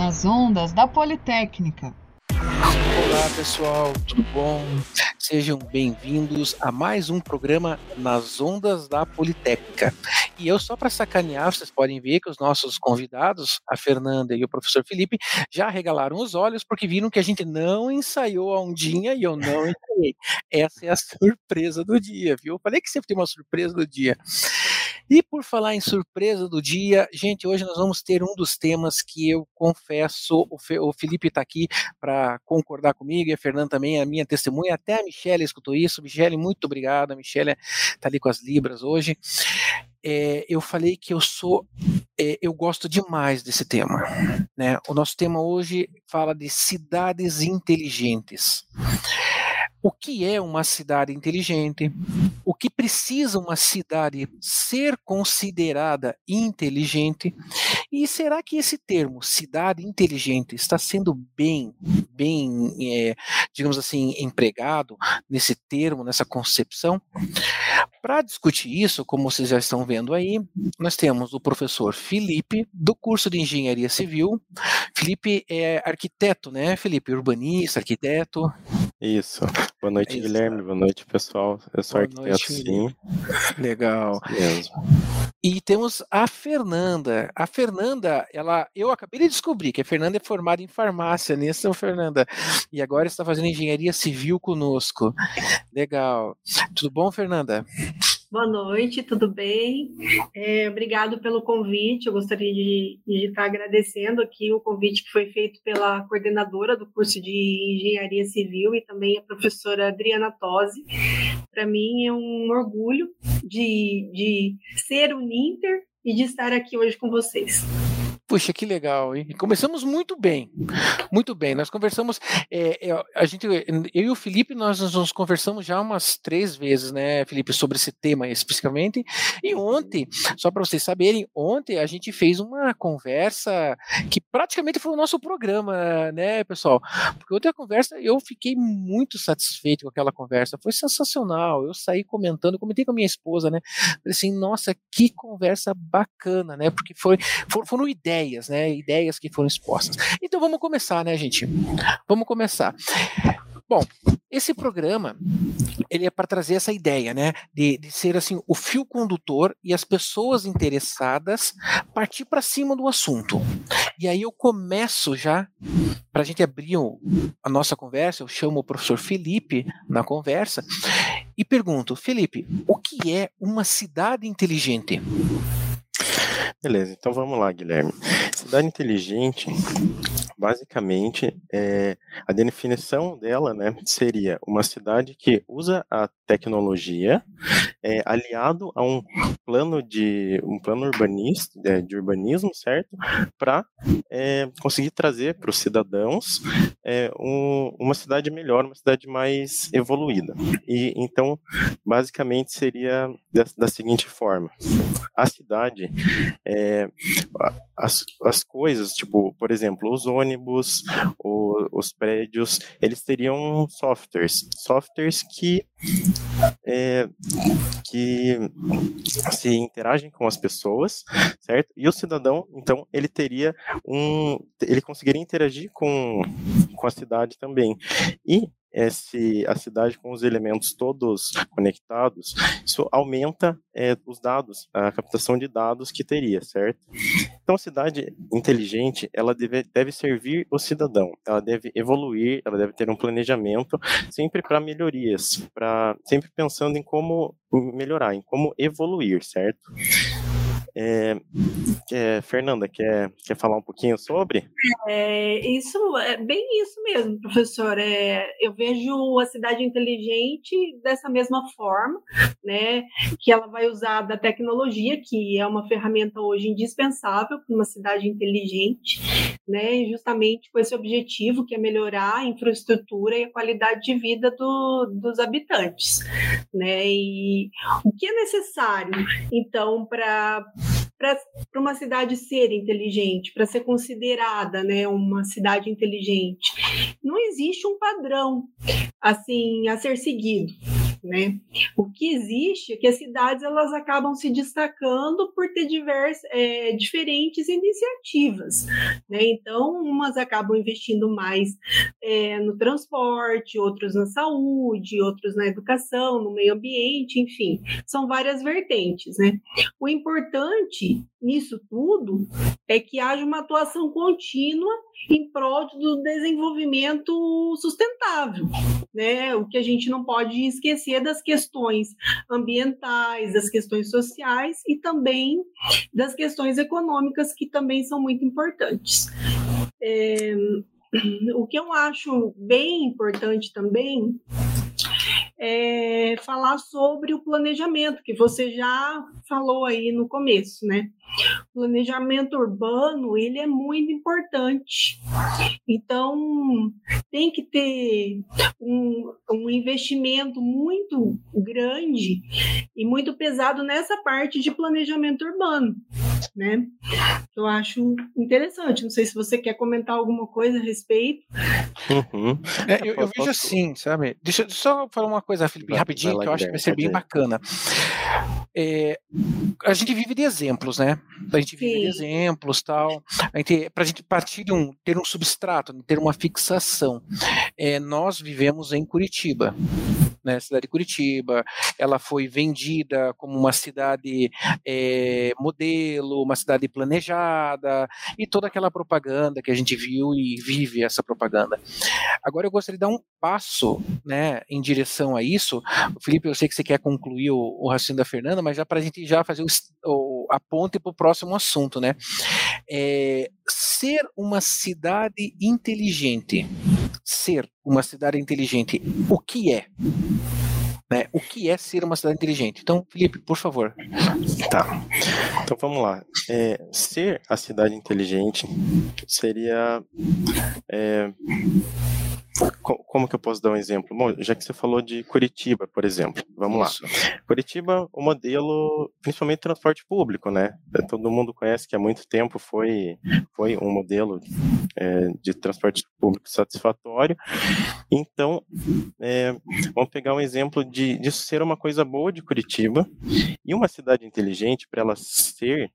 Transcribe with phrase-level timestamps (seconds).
[0.00, 1.94] nas ondas da Politécnica.
[2.32, 4.64] Olá pessoal, tudo bom?
[5.18, 9.92] Sejam bem-vindos a mais um programa nas ondas da Politécnica.
[10.38, 14.42] E eu só para sacanear, vocês podem ver que os nossos convidados, a Fernanda e
[14.42, 15.18] o professor Felipe,
[15.50, 19.36] já regalaram os olhos porque viram que a gente não ensaiou a ondinha e eu
[19.36, 20.14] não ensaiei.
[20.50, 22.54] Essa é a surpresa do dia, viu?
[22.54, 24.16] Eu falei que sempre tem uma surpresa do dia.
[25.10, 29.02] E por falar em surpresa do dia, gente, hoje nós vamos ter um dos temas
[29.02, 31.66] que eu confesso, o, Felipe está aqui
[32.00, 36.00] para concordar comigo e a Fernanda também, a minha testemunha, até a Michelle escutou isso.
[36.00, 37.10] Michelle, muito obrigado.
[37.10, 39.18] A Michelle está ali com as Libras hoje.
[40.00, 41.66] É, eu falei que eu sou,
[42.18, 44.04] é, eu gosto demais desse tema.
[44.56, 44.78] Né?
[44.86, 48.64] O nosso tema hoje fala de cidades inteligentes
[49.82, 51.90] o que é uma cidade inteligente,
[52.44, 57.34] o que precisa uma cidade ser considerada inteligente,
[57.90, 61.74] e será que esse termo cidade inteligente está sendo bem,
[62.12, 63.14] bem, é,
[63.52, 64.96] digamos assim, empregado
[65.28, 67.00] nesse termo, nessa concepção?
[68.02, 70.40] Para discutir isso, como vocês já estão vendo aí,
[70.78, 74.40] nós temos o professor Felipe, do curso de Engenharia Civil.
[74.96, 77.12] Felipe é arquiteto, né, Felipe?
[77.12, 78.52] Urbanista, arquiteto.
[79.00, 79.46] Isso.
[79.80, 80.60] Boa noite, é Guilherme.
[80.60, 81.58] Boa noite, pessoal.
[81.72, 82.94] Eu sou Boa arquiteto, noite, sim.
[83.56, 84.20] Legal.
[84.30, 84.74] mesmo.
[85.42, 87.30] E temos a Fernanda.
[87.34, 91.50] A Fernanda, ela, eu acabei de descobrir que a Fernanda é formada em farmácia, né,
[91.74, 92.26] Fernanda.
[92.70, 95.14] E agora está fazendo engenharia civil conosco.
[95.72, 96.36] Legal.
[96.74, 97.64] Tudo bom, Fernanda?
[98.30, 99.90] Boa noite, tudo bem?
[100.32, 102.06] É, obrigado pelo convite.
[102.06, 106.86] Eu gostaria de, de, estar agradecendo aqui o convite que foi feito pela coordenadora do
[106.86, 110.84] curso de Engenharia Civil e também a professora Adriana Tosi.
[111.50, 113.08] Para mim é um orgulho
[113.42, 117.64] de, de ser o Ninter e de estar aqui hoje com vocês.
[118.30, 119.26] Puxa, que legal, hein?
[119.36, 120.52] Começamos muito bem,
[121.10, 121.52] muito bem.
[121.52, 126.16] Nós conversamos, é, é, a gente, eu e o Felipe, nós nos conversamos já umas
[126.16, 129.02] três vezes, né, Felipe, sobre esse tema especificamente.
[129.42, 133.76] E ontem, só para vocês saberem, ontem a gente fez uma conversa
[134.08, 136.80] que praticamente foi o nosso programa, né, pessoal?
[137.18, 141.64] Porque ontem a conversa, eu fiquei muito satisfeito com aquela conversa, foi sensacional.
[141.64, 143.58] Eu saí comentando, comentei com a minha esposa, né?
[143.64, 146.70] Falei assim, nossa, que conversa bacana, né?
[146.70, 147.18] Porque foi,
[147.66, 148.72] foram, ideias ideias, né?
[148.72, 149.96] Ideias que foram expostas.
[150.22, 151.48] Então vamos começar, né, gente?
[152.08, 152.74] Vamos começar.
[153.68, 153.84] Bom,
[154.30, 155.16] esse programa
[155.88, 159.72] ele é para trazer essa ideia, né, de, de ser assim o fio condutor e
[159.72, 161.54] as pessoas interessadas
[161.94, 163.40] partir para cima do assunto.
[163.98, 165.46] E aí eu começo já
[166.12, 166.76] para a gente abrir
[167.42, 168.22] a nossa conversa.
[168.22, 170.64] Eu chamo o professor Felipe na conversa
[171.36, 175.00] e pergunto, Felipe, o que é uma cidade inteligente?
[176.62, 177.90] Beleza, então vamos lá, Guilherme.
[178.34, 179.46] Cidade inteligente,
[180.36, 187.24] basicamente, é, a definição dela né, seria uma cidade que usa a tecnologia
[187.82, 189.02] é, aliado a um
[189.44, 192.96] plano de um plano urbanista, é, de urbanismo, certo?
[193.38, 193.64] Para
[194.10, 196.40] é, conseguir trazer para os cidadãos
[196.84, 200.34] é, um, uma cidade melhor, uma cidade mais evoluída.
[200.68, 201.38] E então,
[201.84, 204.50] basicamente, seria da, da seguinte forma:
[205.16, 205.90] a cidade
[206.52, 206.90] é,
[207.76, 210.82] as, as coisas, tipo, por exemplo, os ônibus,
[211.16, 215.64] o, os prédios, eles teriam softwares, softwares que
[216.66, 217.08] é,
[217.88, 218.36] que
[219.30, 221.04] se interagem com as pessoas,
[221.40, 221.72] certo?
[221.76, 223.54] E o cidadão, então, ele teria
[223.86, 226.22] um, ele conseguiria interagir com,
[226.74, 227.76] com a cidade também.
[228.26, 234.92] E esse, a cidade com os elementos todos conectados, isso aumenta é, os dados, a
[234.92, 236.78] captação de dados que teria, certo?
[237.42, 242.72] Então, a cidade inteligente, ela deve, deve servir o cidadão, ela deve evoluir, ela deve
[242.72, 243.78] ter um planejamento
[244.10, 249.60] sempre para melhorias, para sempre pensando em como melhorar, em como evoluir, certo?
[250.76, 251.16] É,
[251.92, 254.48] é, Fernanda, quer, quer falar um pouquinho sobre?
[254.88, 257.78] É, isso é bem isso mesmo, professor.
[257.78, 262.00] É, eu vejo a cidade inteligente dessa mesma forma,
[262.44, 262.84] né?
[263.20, 268.08] Que ela vai usar da tecnologia, que é uma ferramenta hoje indispensável para uma cidade
[268.08, 269.00] inteligente,
[269.50, 269.84] né?
[269.90, 274.86] Justamente com esse objetivo que é melhorar a infraestrutura e a qualidade de vida do,
[274.94, 275.98] dos habitantes,
[276.54, 276.86] né?
[276.86, 277.50] E
[277.84, 278.92] o que é necessário,
[279.32, 280.44] então, para
[281.00, 286.52] para uma cidade ser inteligente, para ser considerada né, uma cidade inteligente.
[287.02, 288.44] Não existe um padrão
[289.00, 290.52] assim a ser seguido.
[291.02, 291.38] Né?
[291.76, 296.72] O que existe é que as cidades elas acabam se destacando por ter diversas, é,
[296.72, 298.66] diferentes iniciativas,
[299.08, 299.22] né?
[299.22, 301.50] Então, umas acabam investindo mais
[302.02, 308.42] é, no transporte, outros na saúde, outros na educação, no meio ambiente, enfim, são várias
[308.42, 309.40] vertentes, né?
[309.78, 312.26] O importante nisso tudo
[312.66, 314.72] é que haja uma atuação contínua
[315.08, 318.46] em prol do desenvolvimento sustentável,
[318.94, 319.34] né?
[319.34, 321.94] O que a gente não pode esquecer das questões
[322.28, 325.44] ambientais, das questões sociais e também
[325.92, 329.06] das questões econômicas que também são muito importantes.
[329.80, 330.34] É,
[331.36, 334.18] o que eu acho bem importante também
[335.40, 340.90] é, falar sobre o planejamento, que você já falou aí no começo, né?
[341.54, 345.00] O planejamento urbano, ele é muito importante.
[345.66, 346.70] Então,
[347.10, 348.22] tem que ter
[348.60, 352.20] um, um investimento muito grande
[352.76, 355.74] e muito pesado nessa parte de planejamento urbano,
[356.36, 356.66] né?
[357.36, 358.82] Eu acho interessante.
[358.82, 361.24] Não sei se você quer comentar alguma coisa a respeito.
[361.90, 362.38] Uhum.
[362.68, 364.16] É, eu, eu, vejo assim, sabe?
[364.22, 366.90] Deixa eu só falar uma coisa, Felipe, rapidinho, que eu acho que vai ser bem
[366.90, 367.40] bacana.
[368.56, 368.98] É,
[369.64, 370.98] a gente vive de exemplos, né?
[371.32, 371.80] A gente vive Sim.
[371.80, 373.02] de exemplos, tal.
[373.32, 377.02] A gente, pra gente partir de um, ter um substrato, ter uma fixação.
[377.56, 379.54] É, nós vivemos em Curitiba
[380.24, 381.44] né, cidade de Curitiba,
[381.78, 384.30] ela foi vendida como uma cidade
[384.66, 387.88] é, modelo, uma cidade planejada,
[388.18, 391.60] e toda aquela propaganda que a gente viu e vive essa propaganda.
[392.22, 395.62] Agora eu gostaria de dar um passo né, em direção a isso.
[396.02, 398.78] Felipe, eu sei que você quer concluir o, o raciocínio da Fernanda, mas já para
[398.78, 399.46] a gente já fazer o,
[399.84, 401.94] o, a ponte para o próximo assunto, né?
[402.70, 406.46] É, ser uma cidade inteligente
[407.04, 409.66] ser uma cidade inteligente, o que é?
[410.90, 411.06] Né?
[411.12, 412.60] O que é ser uma cidade inteligente?
[412.62, 413.72] Então, Felipe, por favor.
[414.50, 414.84] Tá.
[415.42, 416.04] Então vamos lá.
[416.28, 418.46] É, ser a cidade inteligente
[419.06, 419.82] seria
[420.68, 421.12] é,
[422.62, 423.96] como que eu posso dar um exemplo?
[423.96, 426.82] Bom, já que você falou de Curitiba, por exemplo, vamos Isso.
[426.82, 427.20] lá.
[427.26, 430.54] Curitiba, o modelo, principalmente transporte público, né?
[430.88, 432.98] Todo mundo conhece que há muito tempo foi,
[433.34, 434.20] foi um modelo
[434.76, 437.16] é, de transporte público satisfatório.
[437.90, 438.42] Então,
[439.00, 439.34] é,
[439.74, 442.88] vamos pegar um exemplo de, de ser uma coisa boa de Curitiba
[443.44, 445.70] e uma cidade inteligente, para ela ser,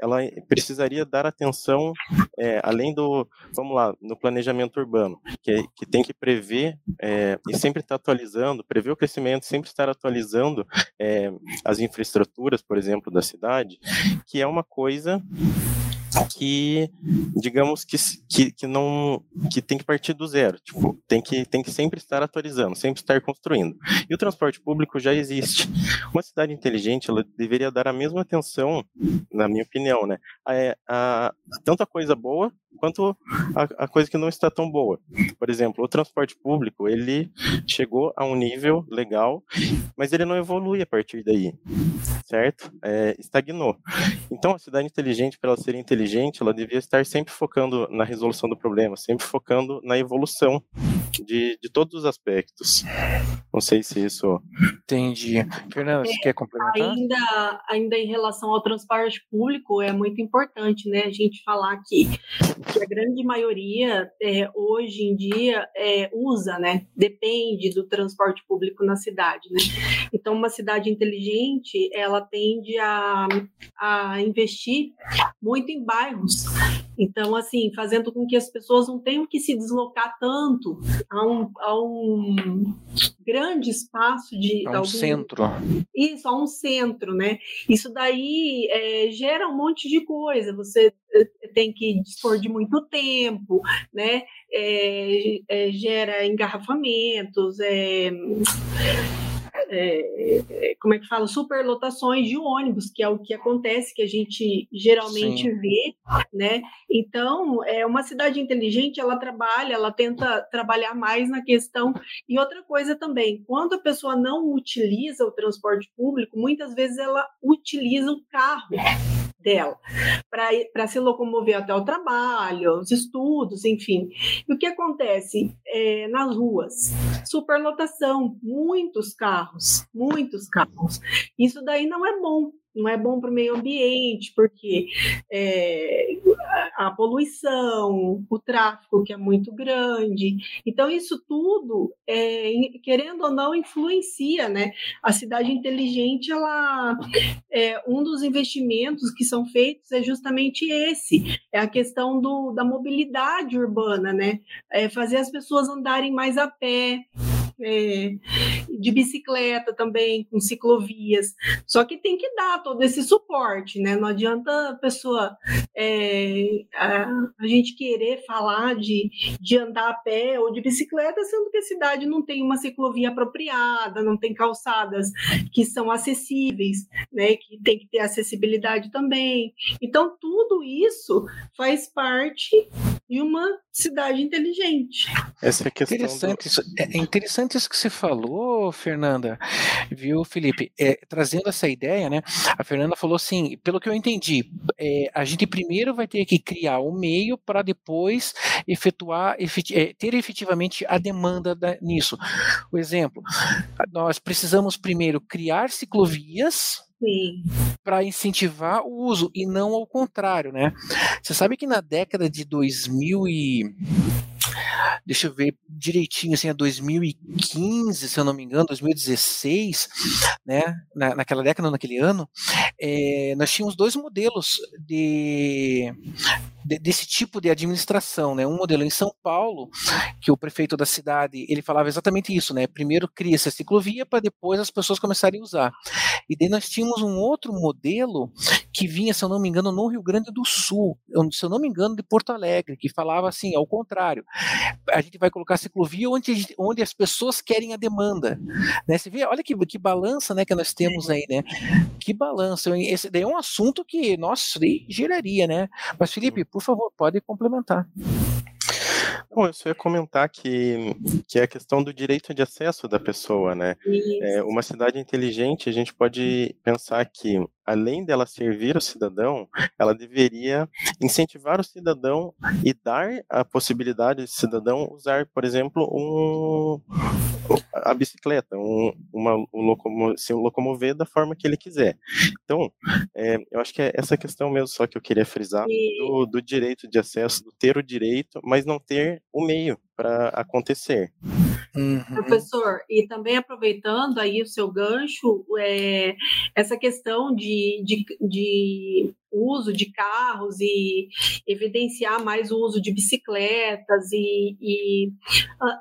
[0.00, 0.18] ela
[0.48, 1.92] precisaria dar atenção,
[2.38, 7.56] é, além do, vamos lá, no planejamento urbano, que, que tem que prever é, e
[7.56, 10.66] sempre estar tá atualizando, prever o crescimento, sempre estar atualizando
[10.98, 11.30] é,
[11.64, 13.78] as infraestruturas, por exemplo, da cidade,
[14.26, 15.22] que é uma coisa
[16.28, 16.90] que
[17.36, 17.96] digamos que,
[18.28, 21.98] que, que não que tem que partir do zero tipo tem que tem que sempre
[21.98, 23.76] estar atualizando sempre estar construindo
[24.08, 25.68] e o transporte público já existe
[26.12, 28.84] uma cidade inteligente ela deveria dar a mesma atenção
[29.32, 30.52] na minha opinião né a,
[30.88, 31.34] a, a
[31.64, 33.16] tanto a coisa boa quanto
[33.54, 35.00] a, a, coisa que não está tão boa.
[35.38, 37.30] Por exemplo, o transporte público, ele
[37.66, 39.42] chegou a um nível legal,
[39.96, 41.54] mas ele não evolui a partir daí,
[42.26, 42.70] certo?
[42.82, 43.76] É, estagnou.
[44.30, 48.48] Então, a cidade inteligente, para ela ser inteligente, ela devia estar sempre focando na resolução
[48.48, 50.62] do problema, sempre focando na evolução
[51.24, 52.84] de, de todos os aspectos.
[53.52, 54.40] Não sei se isso.
[54.82, 55.36] Entendi.
[55.72, 56.90] Fernanda, você é, quer complementar?
[56.90, 62.06] Ainda, ainda em relação ao transporte público, é muito importante né, a gente falar que,
[62.72, 68.84] que a grande maioria, é, hoje em dia, é, usa, né, depende do transporte público
[68.84, 69.48] na cidade.
[69.50, 69.60] Né?
[70.12, 73.26] Então, uma cidade inteligente, ela tende a,
[73.78, 74.90] a investir
[75.40, 76.05] muito em bairros
[76.98, 81.50] então, assim, fazendo com que as pessoas não tenham que se deslocar tanto a um,
[81.58, 82.74] a um
[83.26, 84.66] grande espaço de.
[84.66, 84.84] A um algum...
[84.86, 85.44] centro.
[85.94, 87.38] Isso, a um centro, né?
[87.68, 90.54] Isso daí é, gera um monte de coisa.
[90.54, 93.60] Você eh, tem que dispor de muito tempo,
[93.92, 94.22] né?
[94.52, 98.10] É, é, gera engarrafamentos, é,
[99.68, 104.02] é, é, como é que fala, superlotações de ônibus, que é o que acontece, que
[104.02, 105.60] a gente geralmente Sim.
[105.60, 105.94] vê,
[106.32, 106.62] né?
[106.90, 111.94] Então, é uma cidade inteligente, ela trabalha, ela tenta trabalhar mais na questão.
[112.28, 117.26] E outra coisa também, quando a pessoa não utiliza o transporte público, muitas vezes ela
[117.42, 118.76] utiliza o carro
[119.46, 119.78] dela
[120.28, 124.08] para se locomover até o trabalho, os estudos, enfim.
[124.48, 126.90] E o que acontece é, nas ruas?
[127.26, 131.00] Superlotação, muitos carros, muitos carros.
[131.38, 134.88] Isso daí não é bom não é bom para o meio ambiente, porque
[135.32, 136.08] é,
[136.76, 140.36] a, poluição, o tráfego que é muito grande.
[140.64, 142.52] Então, isso tudo, é,
[142.82, 144.72] querendo ou não, influencia, né?
[145.02, 146.98] A cidade inteligente, ela,
[147.50, 152.64] é, um dos investimentos que são feitos é justamente esse, é a questão do, da
[152.64, 154.40] mobilidade urbana, né?
[154.70, 157.04] É fazer as pessoas andarem mais a pé,
[157.60, 158.14] é,
[158.68, 161.34] de bicicleta também, com ciclovias.
[161.66, 163.96] Só que tem que dar todo esse suporte, né?
[163.96, 165.36] Não adianta a pessoa,
[165.74, 167.08] é, a,
[167.38, 169.10] a, gente querer falar de,
[169.40, 173.08] de andar a pé ou de bicicleta, sendo que a cidade não tem uma ciclovia
[173.08, 175.10] apropriada, não tem calçadas
[175.52, 177.36] que são acessíveis, né?
[177.36, 179.54] Que tem que ter acessibilidade também.
[179.80, 181.24] Então, tudo isso
[181.56, 182.68] faz parte
[183.08, 185.06] de uma cidade inteligente.
[185.40, 185.96] Essa é a questão.
[185.96, 186.62] Interessante, do...
[186.78, 189.38] é interessante isso que você falou, Fernanda.
[189.90, 190.72] Viu, Felipe?
[190.78, 192.22] É, trazendo essa ideia, né?
[192.58, 196.38] A Fernanda falou assim: pelo que eu entendi, é, a gente primeiro vai ter que
[196.38, 198.34] criar o um meio para depois
[198.66, 202.18] efetuar, efet é, ter efetivamente a demanda da, nisso.
[202.72, 203.22] O exemplo,
[203.92, 206.85] nós precisamos primeiro criar ciclovias
[207.82, 210.72] para incentivar o uso e não ao contrário, né?
[211.22, 213.74] Você sabe que na década de 2000 e
[215.04, 219.88] deixa eu ver direitinho, assim, a 2015, se eu não me engano, 2016,
[220.44, 222.28] né, na, naquela década, naquele ano,
[222.80, 225.92] é, nós tínhamos dois modelos de,
[226.66, 229.70] de, desse tipo de administração, né, um modelo em São Paulo,
[230.20, 234.20] que o prefeito da cidade, ele falava exatamente isso, né, primeiro cria-se a ciclovia para
[234.20, 235.72] depois as pessoas começarem a usar,
[236.28, 238.32] e daí nós tínhamos um outro modelo
[238.72, 240.98] que vinha, se eu não me engano, no Rio Grande do Sul,
[241.32, 244.24] se eu não me engano, de Porto Alegre, que falava assim, ao contrário,
[244.90, 248.38] a gente vai colocar ciclovia onde, onde as pessoas querem a demanda.
[248.86, 248.98] Né?
[248.98, 251.42] Você vê, olha que, que balança né, que nós temos aí, né?
[251.98, 252.76] Que balança.
[252.78, 254.58] Esse daí é um assunto que, nossa,
[254.88, 255.68] geraria, né?
[255.98, 257.86] Mas, Felipe, por favor, pode complementar.
[259.30, 260.96] Bom, eu só ia comentar que,
[261.28, 263.76] que é a questão do direito de acesso da pessoa, né?
[264.22, 269.94] É, uma cidade inteligente, a gente pode pensar que, além dela servir o cidadão, ela
[269.94, 270.68] deveria
[271.00, 272.32] incentivar o cidadão
[272.64, 276.80] e dar a possibilidade do cidadão usar, por exemplo, um,
[277.72, 281.98] a bicicleta, um, uma, um locomo, se locomover da forma que ele quiser.
[282.44, 282.72] Então,
[283.14, 286.40] é, eu acho que é essa questão mesmo só que eu queria frisar do, do
[286.40, 291.12] direito de acesso, do ter o direito, mas não ter o meio para acontecer.
[291.74, 292.04] Uhum.
[292.14, 296.14] Professor, e também aproveitando aí o seu gancho, é,
[296.54, 301.08] essa questão de, de, de uso de carros e
[301.46, 305.12] evidenciar mais o uso de bicicletas e, e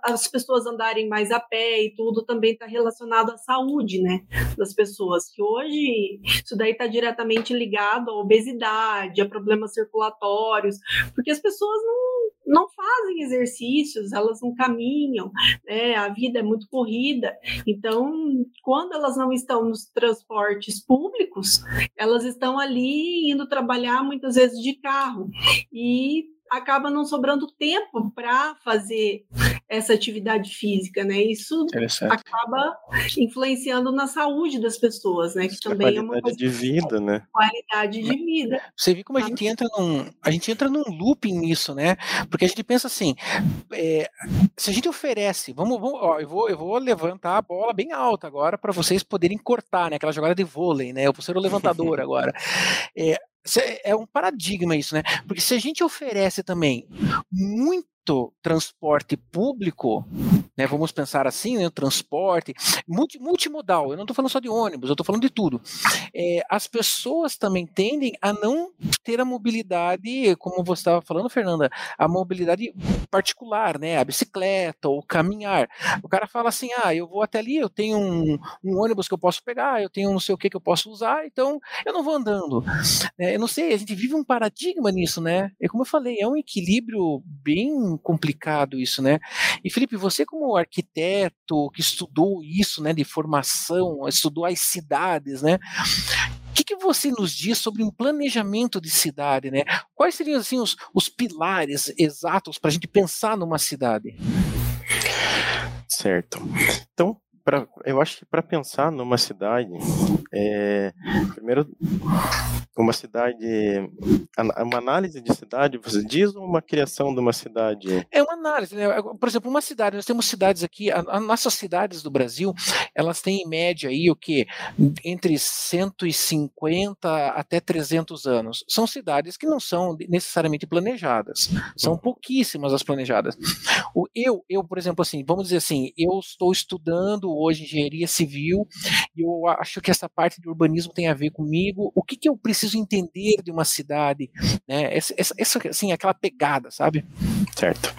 [0.03, 4.21] as pessoas andarem mais a pé e tudo também está relacionado à saúde, né,
[4.57, 5.29] das pessoas.
[5.29, 10.77] Que hoje isso daí está diretamente ligado à obesidade, a problemas circulatórios,
[11.13, 12.05] porque as pessoas não
[12.45, 15.31] não fazem exercícios, elas não caminham,
[15.65, 15.95] né?
[15.95, 17.35] a vida é muito corrida.
[17.65, 21.63] Então, quando elas não estão nos transportes públicos,
[21.97, 25.29] elas estão ali indo trabalhar muitas vezes de carro.
[25.71, 29.25] E acaba não sobrando tempo para fazer
[29.75, 31.21] essa atividade física, né?
[31.21, 31.65] Isso
[32.09, 32.77] acaba
[33.17, 35.47] influenciando na saúde das pessoas, né?
[35.47, 37.23] Que também é uma coisa de vida, né?
[37.31, 38.61] Qualidade de vida.
[38.75, 41.95] Você vê como a gente entra num, a gente entra num looping nisso, né?
[42.29, 43.15] Porque a gente pensa assim,
[43.71, 44.09] é,
[44.57, 47.91] se a gente oferece, vamos, vamos ó, eu vou, eu vou levantar a bola bem
[47.91, 49.97] alta agora para vocês poderem cortar, né?
[49.97, 51.05] Aquela jogada de vôlei, né?
[51.05, 52.33] Eu vou ser o levantador agora.
[52.97, 53.17] É,
[53.83, 55.03] é um paradigma isso, né?
[55.27, 56.87] Porque se a gente oferece também
[57.31, 57.94] muito
[58.41, 60.05] transporte público,
[60.57, 62.53] né, vamos pensar assim, né, transporte
[62.87, 65.61] multi, multimodal, eu não estou falando só de ônibus, eu estou falando de tudo.
[66.13, 68.71] É, as pessoas também tendem a não
[69.03, 72.73] ter a mobilidade, como você estava falando, Fernanda, a mobilidade
[73.09, 75.69] particular, né, a bicicleta ou caminhar.
[76.03, 79.13] O cara fala assim, ah, eu vou até ali, eu tenho um, um ônibus que
[79.13, 81.93] eu posso pegar, eu tenho não sei o que que eu posso usar, então eu
[81.93, 82.63] não vou andando.
[83.17, 85.51] É, eu não sei, a gente vive um paradigma nisso, né?
[85.59, 89.19] É como eu falei, é um equilíbrio bem complicado isso, né?
[89.63, 95.59] E Felipe, você como arquiteto que estudou isso, né, de formação, estudou as cidades, né?
[96.49, 99.63] O que, que você nos diz sobre um planejamento de cidade, né?
[99.93, 104.15] Quais seriam assim os, os pilares exatos para a gente pensar numa cidade?
[105.87, 106.39] Certo.
[106.93, 109.69] Então, pra, eu acho que para pensar numa cidade,
[110.33, 110.91] é,
[111.35, 111.69] primeiro,
[112.75, 113.45] uma cidade,
[114.37, 118.05] uma análise de cidade, você diz ou uma criação de uma cidade?
[118.11, 118.87] É uma análise, né?
[119.17, 122.53] Por exemplo, uma cidade, nós temos cidades aqui, as nossas cidades do Brasil,
[122.93, 124.45] elas têm em média aí o que?
[125.03, 128.65] Entre 150 até 300 anos.
[128.67, 131.99] São cidades que não são necessariamente planejadas, são uhum.
[131.99, 133.37] pouquíssimas as planejadas.
[133.93, 138.67] O, eu, eu, por exemplo, assim, vamos dizer assim, eu estou estudando hoje engenharia civil
[139.15, 141.91] e eu acho que essa parte de urbanismo tem a ver comigo.
[141.95, 144.29] O que, que eu preciso entender de uma cidade,
[144.67, 144.95] né?
[144.95, 147.05] Essa, essa assim, aquela pegada, sabe?
[147.55, 147.93] Certo.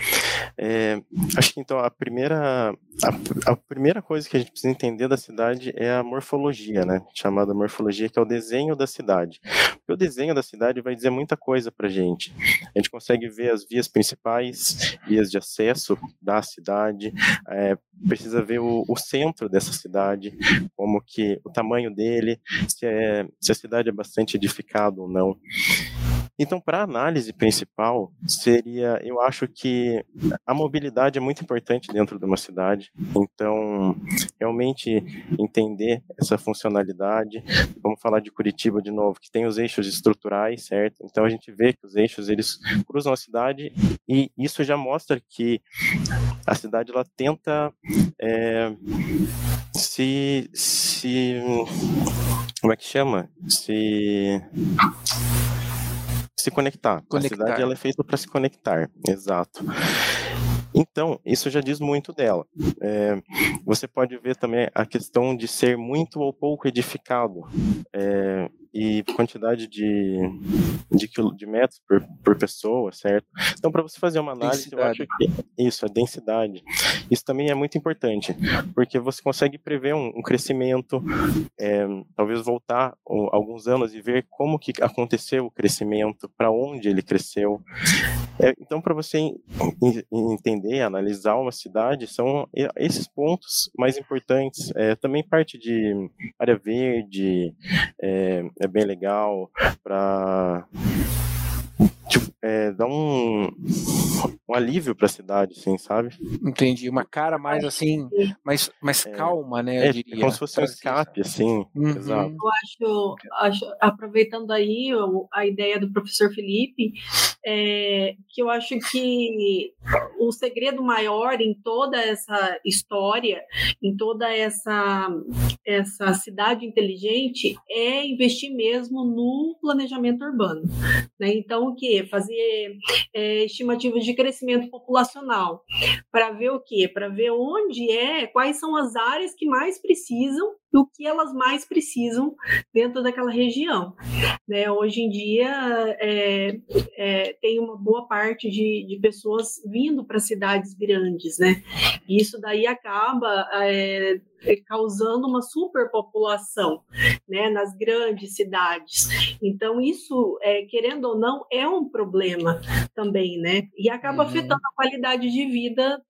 [0.59, 1.00] É,
[1.37, 2.75] acho que então a primeira
[3.05, 7.03] a, a, primeira coisa que a gente precisa entender da cidade é a morfologia, né?
[7.15, 9.38] Chamada morfologia, que é o desenho da cidade.
[9.43, 12.35] Porque o desenho da cidade vai dizer muita coisa para gente.
[12.75, 17.12] A gente consegue ver as vias principais, vias de acesso da cidade,
[17.50, 17.76] é,
[18.09, 20.37] precisa ver o, o, centro dessa cidade,
[20.75, 25.38] como que o tamanho dele, se, é, se a cidade é bastante edificada ou não.
[26.38, 30.05] Então, para a análise principal, seria, eu acho que
[30.47, 32.93] a mobilidade é muito importante dentro de uma cidade.
[33.16, 33.97] Então,
[34.38, 35.02] realmente
[35.38, 37.43] entender essa funcionalidade.
[37.83, 40.97] Vamos falar de Curitiba de novo, que tem os eixos estruturais, certo?
[41.02, 43.73] Então, a gente vê que os eixos eles cruzam a cidade
[44.09, 45.61] e isso já mostra que
[46.47, 47.73] a cidade ela tenta
[48.21, 48.73] é,
[49.75, 51.40] se, se
[52.61, 53.28] como é que chama?
[53.49, 54.43] Se
[56.47, 57.03] se conectar.
[57.09, 57.35] conectar.
[57.35, 59.65] A cidade ela é feita para se conectar, exato.
[60.73, 62.47] Então, isso já diz muito dela.
[62.81, 63.21] É,
[63.65, 67.41] você pode ver também a questão de ser muito ou pouco edificado.
[67.93, 70.18] É, e quantidade de,
[70.92, 73.26] de, de metros por, por pessoa, certo?
[73.59, 74.99] Então, para você fazer uma análise, densidade.
[75.00, 76.62] eu acho que isso, a densidade,
[77.11, 78.37] isso também é muito importante,
[78.75, 81.02] porque você consegue prever um, um crescimento,
[81.59, 87.00] é, talvez voltar alguns anos e ver como que aconteceu o crescimento, para onde ele
[87.00, 87.62] cresceu.
[88.38, 89.18] É, então, para você
[90.12, 94.71] entender, analisar uma cidade, são esses pontos mais importantes.
[94.76, 97.54] É, também parte de área verde,
[98.02, 99.50] é, é bem legal
[99.82, 100.66] para
[102.08, 103.49] tipo, é, dar um,
[104.49, 106.11] um alívio para a cidade, assim, sabe?
[106.44, 108.08] Entendi, uma cara mais assim,
[108.44, 109.87] mais, mais é, calma, né?
[109.87, 111.66] É, é como se fosse um escape, assim.
[111.75, 111.88] Uhum.
[111.88, 112.30] Exato.
[112.30, 114.90] Eu acho, acho, aproveitando aí
[115.32, 116.92] a ideia do professor Felipe,
[117.47, 119.73] é, que eu acho que
[120.19, 123.41] o segredo maior em toda essa história,
[123.80, 125.09] em toda essa,
[125.65, 130.63] essa cidade inteligente, é investir mesmo no planejamento urbano.
[131.21, 131.35] Né?
[131.35, 132.04] Então, o que?
[132.06, 132.76] Fazer
[133.15, 135.63] é, estimativas de crescimento populacional,
[136.11, 136.91] para ver o quê?
[136.93, 141.32] Para ver onde é, quais são as áreas que mais precisam e o que elas
[141.32, 142.34] mais precisam
[142.73, 143.95] dentro daquela região.
[144.47, 144.71] Né?
[144.71, 145.50] Hoje em dia,
[146.00, 146.58] é,
[146.97, 151.62] é, tem uma boa parte de, de pessoas vindo para cidades grandes, né?
[152.08, 154.21] Isso daí acaba é,
[154.67, 156.82] causando uma superpopulação
[157.28, 159.09] né, nas grandes cidades.
[159.43, 162.61] Então, isso, é, querendo ou não, é um problema
[162.95, 163.69] também, né?
[163.76, 164.28] E acaba uhum.
[164.28, 166.00] afetando a qualidade de vida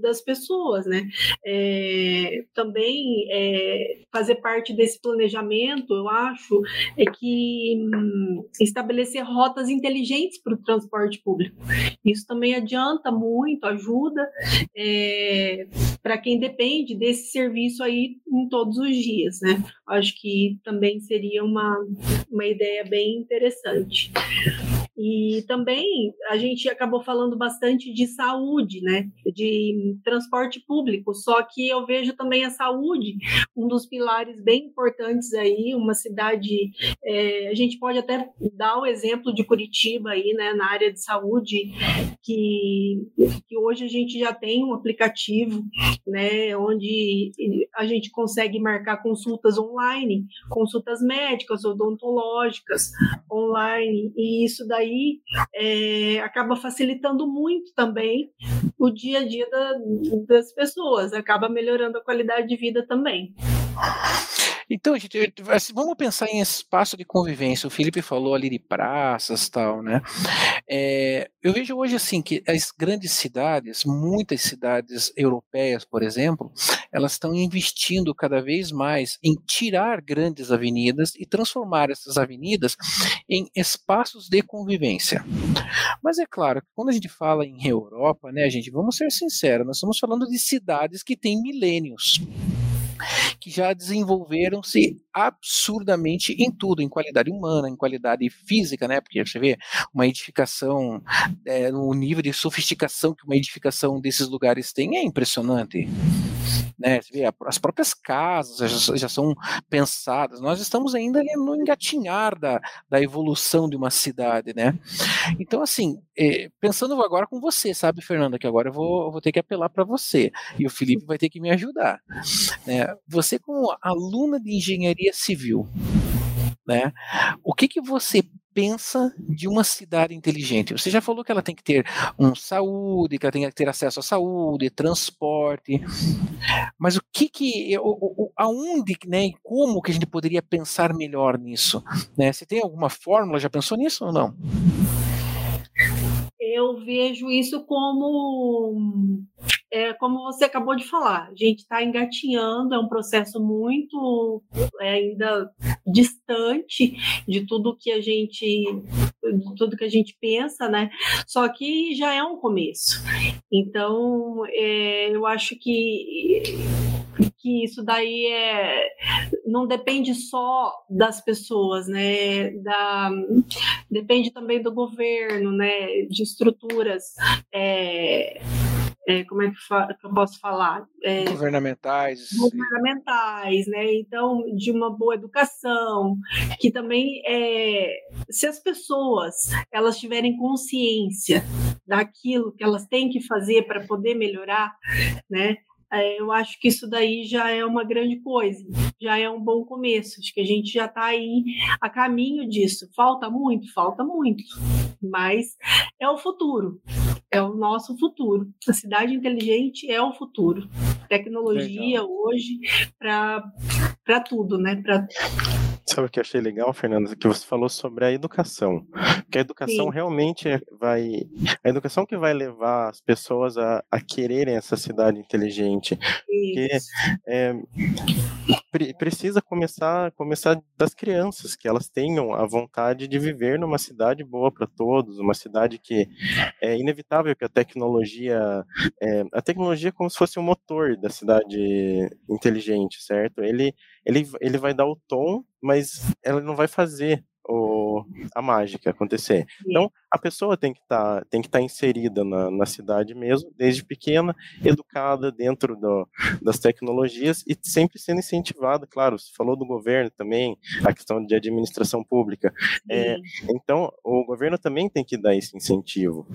[0.00, 1.08] das pessoas, né?
[1.44, 6.60] É, também é, fazer parte desse planejamento, eu acho,
[6.96, 11.56] é que hum, estabelecer rotas inteligentes para o transporte público.
[12.04, 14.28] Isso também adianta muito, ajuda
[14.76, 15.66] é,
[16.02, 19.62] para quem depende desse serviço aí em todos os dias, né?
[19.86, 21.76] Acho que também seria uma,
[22.30, 24.12] uma ideia bem interessante.
[24.96, 29.08] E também a gente acabou falando bastante de saúde, né?
[29.34, 33.16] De transporte público, só que eu vejo também a saúde
[33.56, 36.70] um dos pilares bem importantes aí, uma cidade,
[37.04, 41.00] é, a gente pode até dar o exemplo de Curitiba aí, né, na área de
[41.00, 41.72] saúde,
[42.22, 43.06] que,
[43.48, 45.62] que hoje a gente já tem um aplicativo,
[46.06, 47.32] né, onde
[47.76, 52.90] a gente consegue marcar consultas online, consultas médicas, odontológicas
[53.30, 55.20] online, e isso daí aí
[55.54, 58.30] é, acaba facilitando muito também
[58.78, 59.72] o dia a dia da,
[60.26, 63.34] das pessoas, acaba melhorando a qualidade de vida também.
[64.74, 67.68] Então, gente, assim, vamos pensar em espaço de convivência.
[67.68, 70.02] O Felipe falou ali de praças tal, né?
[70.68, 76.52] É, eu vejo hoje assim que as grandes cidades, muitas cidades europeias, por exemplo,
[76.90, 82.76] elas estão investindo cada vez mais em tirar grandes avenidas e transformar essas avenidas
[83.30, 85.24] em espaços de convivência.
[86.02, 89.64] Mas é claro que quando a gente fala em Europa, né, gente, vamos ser sinceros,
[89.64, 92.20] nós estamos falando de cidades que têm milênios.
[93.40, 99.00] que já desenvolveram-se absurdamente em tudo, em qualidade humana, em qualidade física, né?
[99.00, 99.56] Porque você vê
[99.92, 101.02] uma edificação,
[101.44, 105.88] é, no nível de sofisticação que uma edificação desses lugares tem é impressionante
[106.78, 107.00] né?
[107.46, 109.34] As próprias casas já, já, são
[109.68, 110.40] pensadas.
[110.40, 114.78] Nós estamos ainda no engatinhar da, da evolução de uma cidade, né?
[115.38, 119.20] Então, assim, é, pensando agora com você, sabe, Fernanda, que agora eu vou, eu vou
[119.20, 122.00] ter que apelar para você e o Felipe vai ter que me ajudar.
[122.66, 122.94] Né?
[123.06, 125.68] Você, como aluna de engenharia civil,
[126.66, 126.92] né?
[127.42, 128.22] O que, que você
[128.54, 130.72] pensa de uma cidade inteligente?
[130.72, 131.84] Você já falou que ela tem que ter
[132.18, 135.82] um saúde, que ela tem que ter acesso à saúde, transporte,
[136.78, 137.74] mas o que que,
[138.36, 141.82] aonde, né, e como que a gente poderia pensar melhor nisso?
[142.16, 142.32] Né?
[142.32, 143.40] Você tem alguma fórmula?
[143.40, 144.34] Já pensou nisso ou não?
[146.38, 149.24] Eu vejo isso como
[149.74, 154.40] é, como você acabou de falar, a gente está engatinhando, é um processo muito
[154.80, 155.50] é, ainda
[155.84, 158.64] distante de tudo que a gente
[159.20, 160.90] de tudo que a gente pensa, né?
[161.26, 163.02] Só que já é um começo.
[163.52, 166.42] Então, é, eu acho que
[167.38, 168.88] que isso daí é
[169.44, 172.50] não depende só das pessoas, né?
[172.62, 173.10] Da,
[173.90, 176.02] depende também do governo, né?
[176.08, 177.14] De estruturas
[177.52, 178.40] é,
[179.06, 180.86] é, como é que, que, eu posso falar?
[181.02, 182.30] É, governamentais.
[182.38, 183.94] Governamentais, né?
[183.94, 186.16] Então, de uma boa educação,
[186.58, 187.94] que também, é,
[188.30, 189.34] se as pessoas
[189.70, 191.44] elas tiverem consciência
[191.86, 194.74] daquilo que elas têm que fazer para poder melhorar,
[195.30, 195.58] né?
[195.92, 198.64] É, eu acho que isso daí já é uma grande coisa,
[199.00, 200.18] já é um bom começo.
[200.18, 201.44] Acho que a gente já está aí
[201.80, 202.88] a caminho disso.
[202.96, 203.72] Falta muito?
[203.72, 204.42] Falta muito,
[205.00, 205.56] mas
[206.00, 206.80] é o futuro
[207.34, 208.48] é o nosso futuro.
[208.68, 210.68] A cidade inteligente é o futuro.
[211.08, 212.08] Tecnologia Legal.
[212.10, 212.60] hoje
[212.98, 214.76] para tudo, né?
[214.76, 215.06] Pra...
[215.86, 217.14] Sabe o que eu achei legal, Fernanda?
[217.14, 218.86] Que você falou sobre a educação.
[219.30, 219.92] Que a educação Sim.
[219.92, 220.48] realmente
[220.80, 221.24] vai.
[221.62, 225.96] A educação que vai levar as pessoas a, a quererem essa cidade inteligente.
[225.96, 226.68] Porque
[227.26, 227.54] é,
[228.98, 234.50] precisa começar, começar das crianças, que elas tenham a vontade de viver numa cidade boa
[234.52, 236.08] para todos, uma cidade que
[236.60, 238.64] é inevitável que a tecnologia.
[239.02, 243.42] É, a tecnologia é como se fosse o um motor da cidade inteligente, certo?
[243.42, 247.83] Ele, ele, ele vai dar o tom, mas ela não vai fazer o,
[248.34, 249.46] a mágica acontecer.
[249.66, 253.14] Então, a pessoa tem que estar tá, tem que estar tá inserida na, na cidade
[253.14, 256.08] mesmo, desde pequena, educada dentro do,
[256.40, 261.34] das tecnologias e sempre sendo incentivada, claro, você falou do governo também, a questão de
[261.34, 262.52] administração pública.
[262.88, 263.16] É,
[263.50, 266.26] então, o governo também tem que dar esse incentivo.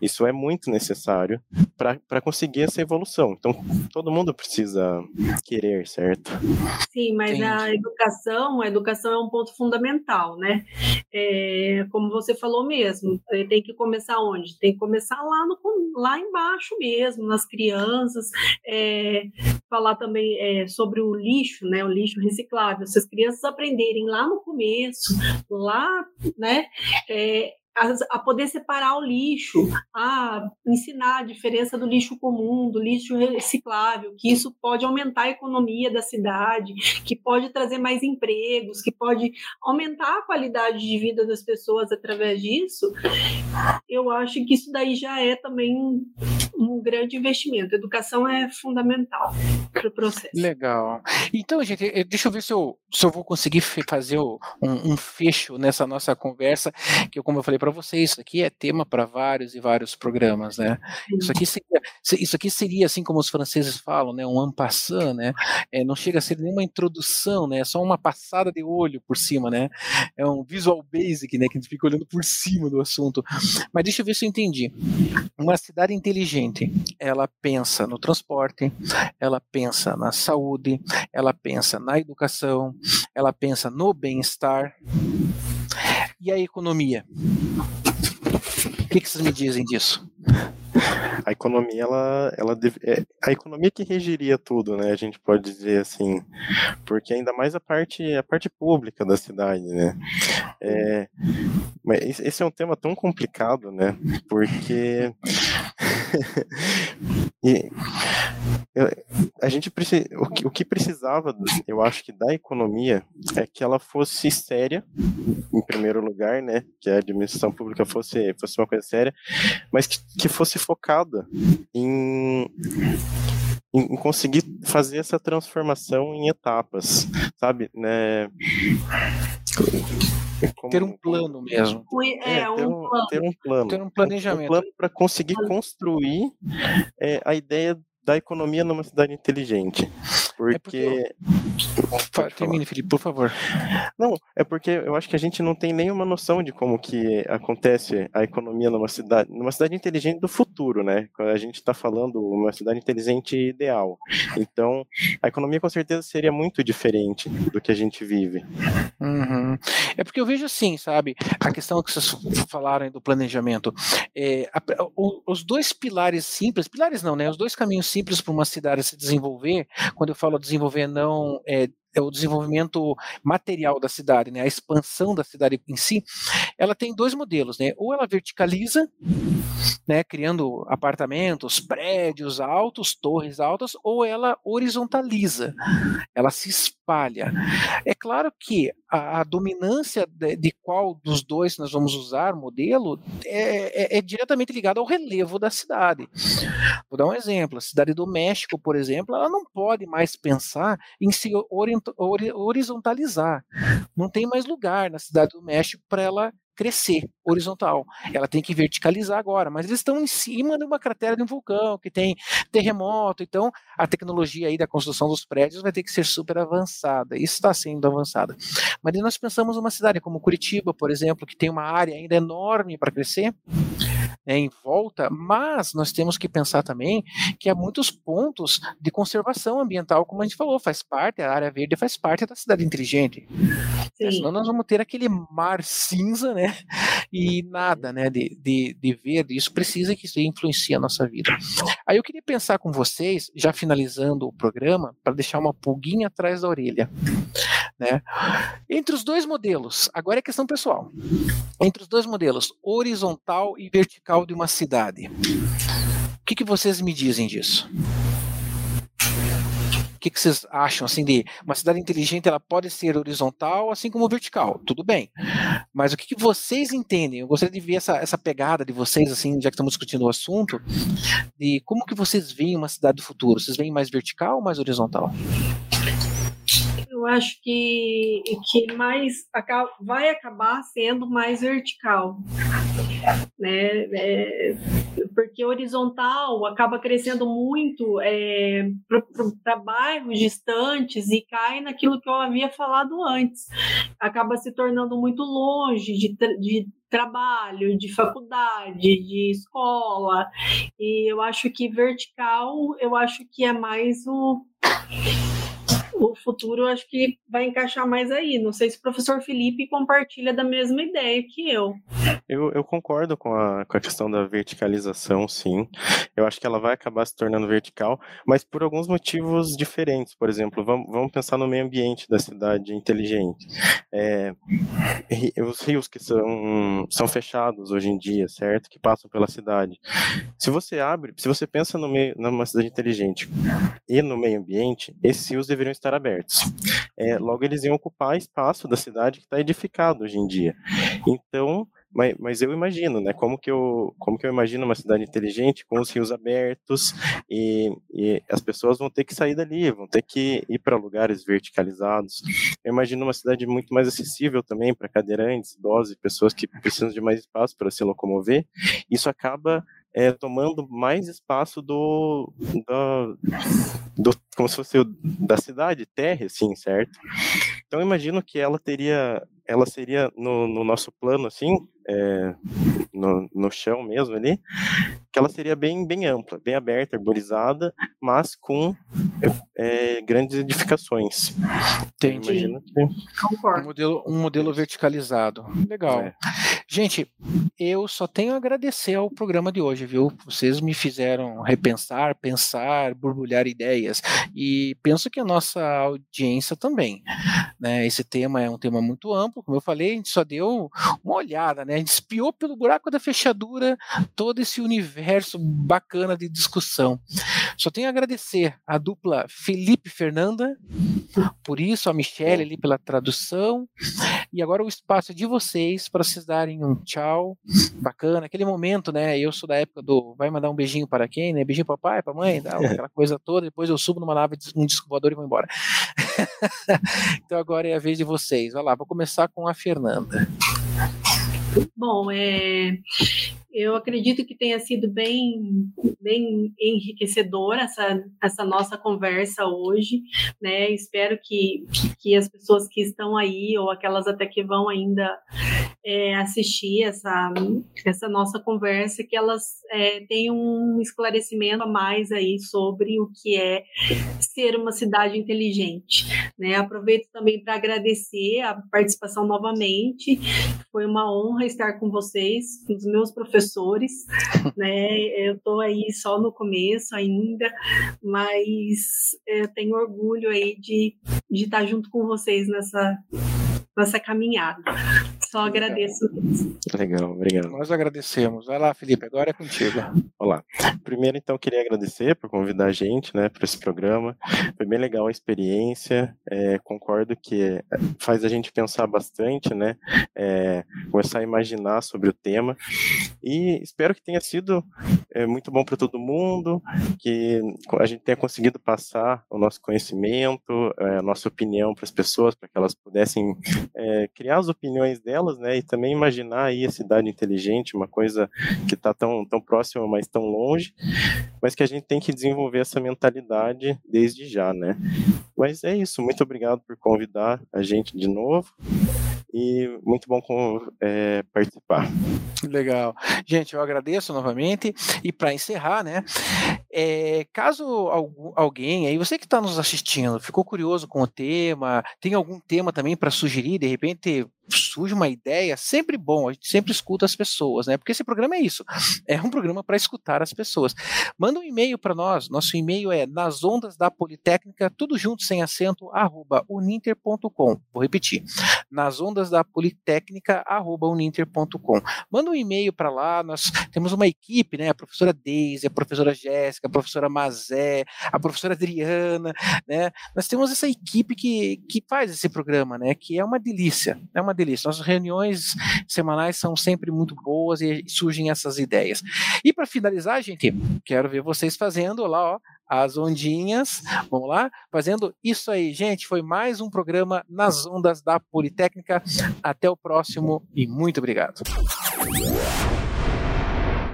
[0.00, 1.40] Isso é muito necessário
[1.76, 3.32] para conseguir essa evolução.
[3.32, 3.52] Então,
[3.92, 5.02] todo mundo precisa
[5.44, 6.30] querer, certo?
[6.90, 7.44] Sim, mas Entendi.
[7.44, 10.64] a educação, a educação é um ponto fundamental, né?
[11.12, 14.58] É, como você falou mesmo, é, tem que começar onde?
[14.58, 15.58] Tem que começar lá, no,
[15.96, 18.30] lá embaixo mesmo, nas crianças,
[18.66, 19.24] é,
[19.68, 24.28] falar também é, sobre o lixo, né, o lixo reciclável, se as crianças aprenderem lá
[24.28, 25.14] no começo,
[25.50, 25.88] lá,
[26.38, 26.66] né,
[27.76, 33.16] a, a, poder separar o lixo, a ensinar a diferença do lixo comum, do lixo
[33.16, 38.92] reciclável, que isso pode aumentar a economia da cidade, que pode trazer mais empregos, que
[38.92, 39.32] pode
[39.62, 42.92] aumentar a qualidade de vida das pessoas através disso.
[43.88, 46.04] Eu acho que isso daí já é também um,
[46.58, 47.74] um grande investimento.
[47.74, 49.32] Educação é fundamental
[49.72, 50.30] para o processo.
[50.34, 51.02] Legal.
[51.32, 54.96] Então, gente, eh, deixa eu ver se eu, se eu vou conseguir fazer um, um
[54.96, 56.72] fecho nessa nossa conversa,
[57.10, 60.58] que como eu falei para vocês, isso aqui é tema para vários e vários programas,
[60.58, 60.78] né?
[61.18, 61.80] Isso aqui seria,
[62.20, 65.32] isso aqui seria assim como os franceses falam, né, um ampassant, né?
[65.72, 67.58] É, não chega a ser nenhuma introdução, né?
[67.58, 69.68] É só uma passada de olho por cima, né?
[70.16, 73.22] É um visual basic, né, que a gente fica olhando por cima do assunto.
[73.72, 74.72] Mas deixa eu ver se eu entendi.
[75.38, 78.72] Uma cidade inteligente, ela pensa no transporte,
[79.18, 80.80] ela pensa na saúde,
[81.12, 82.74] ela pensa na educação,
[83.14, 84.74] ela pensa no bem-estar,
[86.20, 87.04] e a economia?
[88.80, 90.08] O que, que vocês me dizem disso?
[91.24, 94.90] A economia, ela, ela deve, é, a economia que regiria tudo, né?
[94.90, 96.22] A gente pode dizer assim,
[96.84, 99.96] porque ainda mais a parte, a parte pública da cidade, né?
[100.60, 101.08] É,
[101.84, 103.96] mas esse é um tema tão complicado, né?
[104.28, 105.12] Porque
[107.44, 107.70] e,
[108.74, 108.90] eu,
[109.40, 113.04] a gente precisa, o que, o que precisava, eu acho que da economia
[113.36, 114.84] é que ela fosse séria,
[115.52, 116.64] em primeiro lugar, né?
[116.80, 119.14] Que a administração pública fosse, fosse uma coisa séria,
[119.72, 121.26] mas que, que fosse focada
[121.74, 122.50] em
[123.74, 127.68] em, em conseguir fazer essa transformação em etapas, sabe?
[127.74, 128.30] Né?
[130.56, 131.84] Como, ter um plano mesmo.
[132.22, 133.06] É, é ter, um, plano.
[133.08, 133.68] ter um plano.
[133.68, 134.44] Ter um planejamento.
[134.44, 136.30] Um plano para conseguir construir
[137.00, 139.90] é, a ideia da economia numa cidade inteligente.
[140.52, 140.78] Porque.
[140.78, 141.14] É
[142.12, 143.32] porque Termine, Felipe, por favor.
[143.98, 147.24] Não, é porque eu acho que a gente não tem nenhuma noção de como que
[147.28, 151.08] acontece a economia numa cidade, numa cidade inteligente do futuro, né?
[151.14, 153.98] Quando a gente está falando uma cidade inteligente ideal.
[154.36, 154.86] Então,
[155.22, 158.44] a economia com certeza seria muito diferente do que a gente vive.
[159.00, 159.56] Uhum.
[159.96, 161.14] É porque eu vejo assim, sabe?
[161.40, 162.16] A questão que vocês
[162.48, 163.72] falaram do planejamento.
[164.14, 164.62] É, a,
[164.96, 167.28] o, os dois pilares simples, pilares não, né?
[167.28, 171.68] Os dois caminhos simples para uma cidade se desenvolver, quando eu falo desenvolver não é,
[171.94, 176.04] é o desenvolvimento material da cidade, né, a expansão da cidade em si,
[176.58, 177.72] ela tem dois modelos, né?
[177.76, 178.88] Ou ela verticaliza,
[179.86, 185.54] né, criando apartamentos, prédios altos, torres altas, ou ela horizontaliza,
[186.14, 187.32] ela se espalha.
[187.84, 193.00] É claro que a, a dominância de, de, qual dos dois nós vamos usar, modelo,
[193.24, 196.08] é, é, é diretamente ligada ao relevo da cidade.
[196.88, 200.78] Vou dar um exemplo: a cidade do México, por exemplo, ela não pode mais pensar
[201.00, 201.30] em se
[201.96, 203.44] horizontalizar.
[203.96, 207.84] Não tem mais lugar na cidade do México para ela crescer horizontal.
[208.12, 211.26] Ela tem que verticalizar agora, mas eles estão em cima de uma cratera de um
[211.26, 212.14] vulcão que tem
[212.52, 217.16] terremoto, então a tecnologia aí da construção dos prédios vai ter que ser super avançada.
[217.16, 218.36] Isso está sendo avançada.
[218.82, 222.78] Mas nós pensamos uma cidade como Curitiba, por exemplo, que tem uma área ainda enorme
[222.78, 223.34] para crescer,
[224.26, 227.04] né, em volta, mas nós temos que pensar também
[227.38, 231.50] que há muitos pontos de conservação ambiental, como a gente falou, faz parte, a área
[231.50, 233.26] verde faz parte da cidade inteligente.
[234.00, 236.56] Né, senão nós vamos ter aquele mar cinza, né?
[237.12, 239.36] E nada, né, de, de, de verde.
[239.36, 241.36] Isso precisa que isso influencie a nossa vida.
[241.86, 246.40] Aí eu queria pensar com vocês, já finalizando o programa, para deixar uma pulguinha atrás
[246.40, 246.90] da orelha.
[247.78, 248.02] Né?
[248.68, 250.92] Entre os dois modelos, agora é questão pessoal.
[251.60, 256.92] Entre os dois modelos, horizontal e vertical de uma cidade, o que, que vocês me
[256.92, 257.68] dizem disso?
[259.94, 262.28] O que, que vocês acham assim de uma cidade inteligente?
[262.28, 265.10] Ela pode ser horizontal, assim como vertical, tudo bem.
[265.72, 267.20] Mas o que, que vocês entendem?
[267.20, 270.08] Eu gostaria de ver essa, essa pegada de vocês, assim, já que estamos discutindo o
[270.08, 270.60] assunto,
[271.38, 273.40] de como que vocês veem uma cidade do futuro.
[273.40, 275.10] Vocês veem mais vertical ou mais horizontal?
[277.06, 279.26] Eu acho que, que mais
[279.80, 282.16] vai acabar sendo mais vertical,
[283.38, 283.84] né?
[283.92, 284.56] É,
[285.14, 288.68] porque horizontal acaba crescendo muito é,
[289.42, 293.46] para bairros distantes e cai naquilo que eu havia falado antes.
[294.00, 300.26] Acaba se tornando muito longe de, de trabalho, de faculdade, de escola.
[300.78, 304.42] E eu acho que vertical, eu acho que é mais o
[305.94, 308.38] o futuro acho que vai encaixar mais aí.
[308.38, 311.74] Não sei se o professor Felipe compartilha da mesma ideia que eu.
[312.28, 315.68] Eu, eu concordo com a, com a questão da verticalização, sim.
[316.16, 320.14] Eu acho que ela vai acabar se tornando vertical, mas por alguns motivos diferentes.
[320.14, 323.46] Por exemplo, vamos, vamos pensar no meio ambiente da cidade inteligente.
[323.92, 324.34] É,
[325.42, 328.70] os rios que são, são fechados hoje em dia, certo?
[328.70, 329.78] Que passam pela cidade.
[330.38, 333.28] Se você abre, se você pensa no meio, numa cidade inteligente
[333.88, 336.38] e no meio ambiente, esses rios deveriam estar abertos.
[336.96, 340.54] É, logo, eles iam ocupar espaço da cidade que está edificado hoje em dia.
[341.06, 343.12] Então, mas, mas, eu imagino, né?
[343.12, 346.92] Como que eu, como que eu imagino uma cidade inteligente com os rios abertos
[347.30, 351.24] e, e as pessoas vão ter que sair dali, vão ter que ir para lugares
[351.24, 352.20] verticalizados.
[352.64, 357.00] Eu imagino uma cidade muito mais acessível também para cadeirantes, idosos pessoas que precisam de
[357.00, 358.44] mais espaço para se locomover.
[358.90, 363.18] Isso acaba é, tomando mais espaço do, do,
[363.96, 366.98] do, como se fosse da cidade, terra, assim, certo?
[367.66, 371.56] Então imagino que ela teria, ela seria no, no nosso plano, assim,
[371.88, 372.34] é,
[372.92, 374.40] no, no chão mesmo ali,
[375.12, 378.74] que ela seria bem, bem ampla, bem aberta, arborizada, mas com
[379.56, 381.34] é, grandes edificações.
[381.96, 382.46] Entendi.
[382.74, 382.82] Que...
[382.82, 385.44] Um modelo, um modelo verticalizado.
[385.68, 386.00] Legal.
[386.00, 386.14] É.
[386.68, 387.06] Gente,
[387.58, 390.12] eu só tenho a agradecer ao programa de hoje, viu?
[390.24, 394.02] Vocês me fizeram repensar, pensar, borbulhar ideias
[394.34, 397.02] e penso que a nossa audiência também.
[397.60, 397.86] Né?
[397.86, 400.68] Esse tema é um tema muito amplo, como eu falei, a gente só deu
[401.04, 401.74] uma olhada, né?
[401.74, 403.76] A gente espiou pelo buraco da fechadura
[404.16, 406.98] todo esse universo bacana de discussão.
[407.56, 410.56] Só tenho a agradecer a dupla Camila Felipe Fernanda,
[411.44, 413.68] por isso a Michelle ali pela tradução.
[414.32, 417.38] E agora o espaço é de vocês para vocês darem um tchau
[417.74, 419.18] bacana, aquele momento, né?
[419.18, 421.44] Eu sou da época do vai mandar um beijinho para quem, né?
[421.44, 423.46] Beijinho para pai, para mãe, aquela coisa toda.
[423.46, 425.46] Depois eu subo numa nave, um disco voador e vou embora.
[427.24, 428.52] então agora é a vez de vocês.
[428.52, 430.28] Vai lá, vou começar com a Fernanda.
[431.76, 432.78] Bom, é,
[433.54, 440.02] eu acredito que tenha sido bem, bem enriquecedora essa, essa nossa conversa hoje,
[440.42, 440.70] né?
[440.70, 441.64] Espero que,
[442.00, 445.08] que as pessoas que estão aí, ou aquelas até que vão ainda
[445.86, 447.32] é, assistir essa,
[447.86, 453.36] essa nossa conversa, que elas é, tenham um esclarecimento a mais aí sobre o que
[453.36, 453.62] é
[454.18, 456.06] ser uma cidade inteligente.
[456.36, 456.56] Né?
[456.56, 460.18] Aproveito também para agradecer a participação novamente.
[460.72, 463.43] Foi uma honra estar com vocês, com os meus professores.
[464.56, 464.98] Né?
[465.26, 467.50] Eu estou aí só no começo ainda,
[468.02, 470.96] mas eu tenho orgulho aí de,
[471.30, 472.98] de estar junto com vocês nessa,
[473.76, 474.62] nessa caminhada.
[475.34, 476.08] Só agradeço.
[476.72, 477.50] Legal, obrigado.
[477.50, 478.46] Nós agradecemos.
[478.46, 479.80] Vai lá, Felipe, agora é contigo.
[480.16, 480.44] Olá.
[480.84, 484.16] Primeiro, então, queria agradecer por convidar a gente né, para esse programa.
[484.56, 486.16] Foi bem legal a experiência.
[486.30, 487.60] É, concordo que
[487.98, 489.76] faz a gente pensar bastante, né?
[490.14, 492.56] É, começar a imaginar sobre o tema.
[493.20, 494.62] E espero que tenha sido
[495.14, 496.60] é, muito bom para todo mundo,
[496.98, 497.40] que
[497.80, 502.34] a gente tenha conseguido passar o nosso conhecimento, é, a nossa opinião para as pessoas,
[502.34, 503.34] para que elas pudessem
[503.74, 508.30] é, criar as opiniões delas, né, e também imaginar aí a cidade inteligente, uma coisa
[508.68, 510.74] que está tão, tão próxima, mas tão longe,
[511.40, 514.76] mas que a gente tem que desenvolver essa mentalidade desde já, né.
[515.36, 518.52] Mas é isso, muito obrigado por convidar a gente de novo
[519.34, 520.20] e muito bom
[520.80, 521.90] é, participar.
[522.44, 522.94] Legal.
[523.26, 524.72] Gente, eu agradeço novamente.
[525.02, 526.04] E para encerrar, né?
[526.72, 527.64] É, caso
[528.36, 532.72] alguém aí, você que está nos assistindo, ficou curioso com o tema, tem algum tema
[532.72, 537.16] também para sugerir, de repente surge uma ideia, sempre bom, a gente sempre escuta as
[537.16, 537.76] pessoas, né?
[537.76, 538.64] Porque esse programa é isso,
[539.06, 540.74] é um programa para escutar as pessoas.
[541.18, 545.42] Manda um e-mail para nós, nosso e-mail é nas ondas da Politécnica, tudo junto sem
[545.42, 547.60] acento, arroba uninter.com.
[547.72, 548.24] Vou repetir,
[548.70, 551.80] nas ondas da Politécnica, arroba uninter.com.
[552.10, 554.68] Manda um e-mail para lá, nós temos uma equipe, né?
[554.68, 559.32] A professora Deise, a professora Jéssica, a professora Mazé, a professora Adriana,
[559.66, 559.90] né?
[560.14, 562.94] Nós temos essa equipe que, que faz esse programa, né?
[562.94, 564.68] Que é uma delícia, é delícia.
[564.68, 565.54] Nossas reuniões
[565.88, 569.02] semanais são sempre muito boas e surgem essas ideias.
[569.44, 573.82] E para finalizar, gente, quero ver vocês fazendo lá, ó, as ondinhas.
[574.10, 574.50] Vamos lá?
[574.70, 576.06] Fazendo isso aí, gente.
[576.06, 579.02] Foi mais um programa nas ondas da Politécnica.
[579.42, 581.42] Até o próximo e muito obrigado.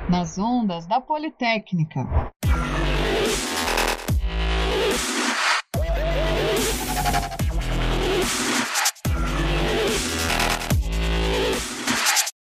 [0.08, 2.32] Nas ondas da Politécnica.